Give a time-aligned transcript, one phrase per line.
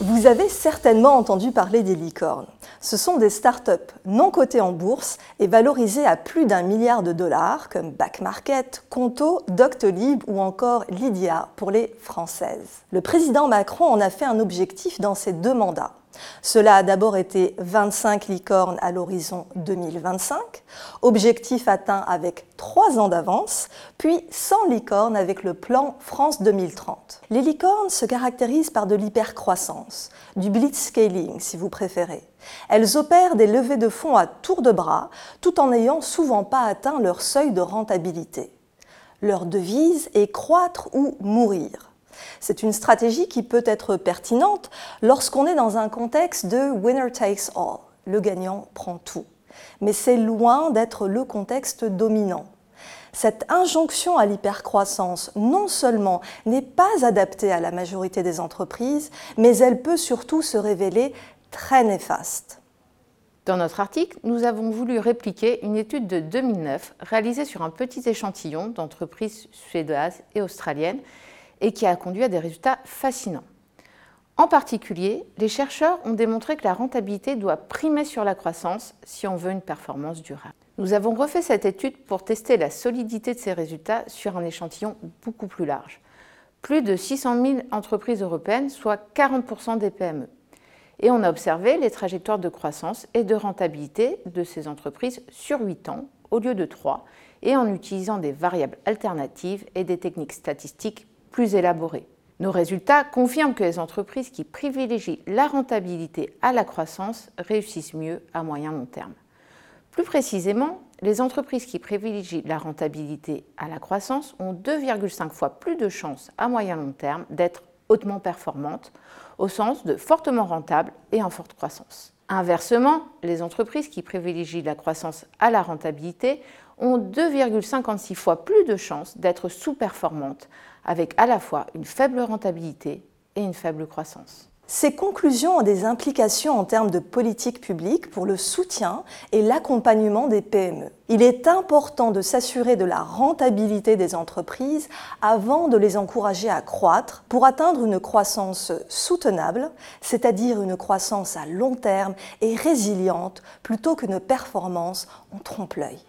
[0.00, 2.46] Vous avez certainement entendu parler des licornes.
[2.80, 3.72] Ce sont des startups
[4.04, 9.42] non cotées en bourse et valorisées à plus d'un milliard de dollars comme Backmarket, Conto,
[9.48, 12.82] Doctolib ou encore Lydia pour les françaises.
[12.92, 15.92] Le président Macron en a fait un objectif dans ses deux mandats.
[16.42, 20.38] Cela a d'abord été 25 licornes à l'horizon 2025,
[21.02, 27.22] objectif atteint avec 3 ans d'avance, puis 100 licornes avec le plan France 2030.
[27.30, 32.22] Les licornes se caractérisent par de l'hypercroissance, du blitzscaling si vous préférez.
[32.68, 36.62] Elles opèrent des levées de fonds à tour de bras tout en n'ayant souvent pas
[36.62, 38.52] atteint leur seuil de rentabilité.
[39.22, 41.90] Leur devise est croître ou mourir.
[42.40, 44.70] C'est une stratégie qui peut être pertinente
[45.02, 49.24] lorsqu'on est dans un contexte de winner takes all, le gagnant prend tout.
[49.80, 52.46] Mais c'est loin d'être le contexte dominant.
[53.12, 59.56] Cette injonction à l'hypercroissance, non seulement n'est pas adaptée à la majorité des entreprises, mais
[59.56, 61.14] elle peut surtout se révéler
[61.50, 62.60] très néfaste.
[63.46, 68.02] Dans notre article, nous avons voulu répliquer une étude de 2009 réalisée sur un petit
[68.06, 70.98] échantillon d'entreprises suédoises et australiennes
[71.60, 73.44] et qui a conduit à des résultats fascinants.
[74.38, 79.26] En particulier, les chercheurs ont démontré que la rentabilité doit primer sur la croissance si
[79.26, 80.54] on veut une performance durable.
[80.76, 84.96] Nous avons refait cette étude pour tester la solidité de ces résultats sur un échantillon
[85.22, 86.02] beaucoup plus large.
[86.60, 90.28] Plus de 600 000 entreprises européennes, soit 40% des PME.
[91.00, 95.60] Et on a observé les trajectoires de croissance et de rentabilité de ces entreprises sur
[95.62, 97.06] 8 ans au lieu de 3
[97.42, 101.54] et en utilisant des variables alternatives et des techniques statistiques plus.
[102.40, 108.22] Nos résultats confirment que les entreprises qui privilégient la rentabilité à la croissance réussissent mieux
[108.32, 109.12] à moyen long terme.
[109.90, 115.76] Plus précisément, les entreprises qui privilégient la rentabilité à la croissance ont 2,5 fois plus
[115.76, 118.92] de chances à moyen long terme d'être hautement performantes,
[119.36, 122.15] au sens de fortement rentables et en forte croissance.
[122.28, 126.42] Inversement, les entreprises qui privilégient la croissance à la rentabilité
[126.78, 130.48] ont 2,56 fois plus de chances d'être sous-performantes,
[130.84, 133.04] avec à la fois une faible rentabilité
[133.36, 134.50] et une faible croissance.
[134.68, 140.26] Ces conclusions ont des implications en termes de politique publique pour le soutien et l'accompagnement
[140.26, 140.90] des PME.
[141.08, 144.88] Il est important de s'assurer de la rentabilité des entreprises
[145.22, 151.46] avant de les encourager à croître pour atteindre une croissance soutenable, c'est-à-dire une croissance à
[151.46, 156.00] long terme et résiliente plutôt qu'une performance en trompe-l'œil.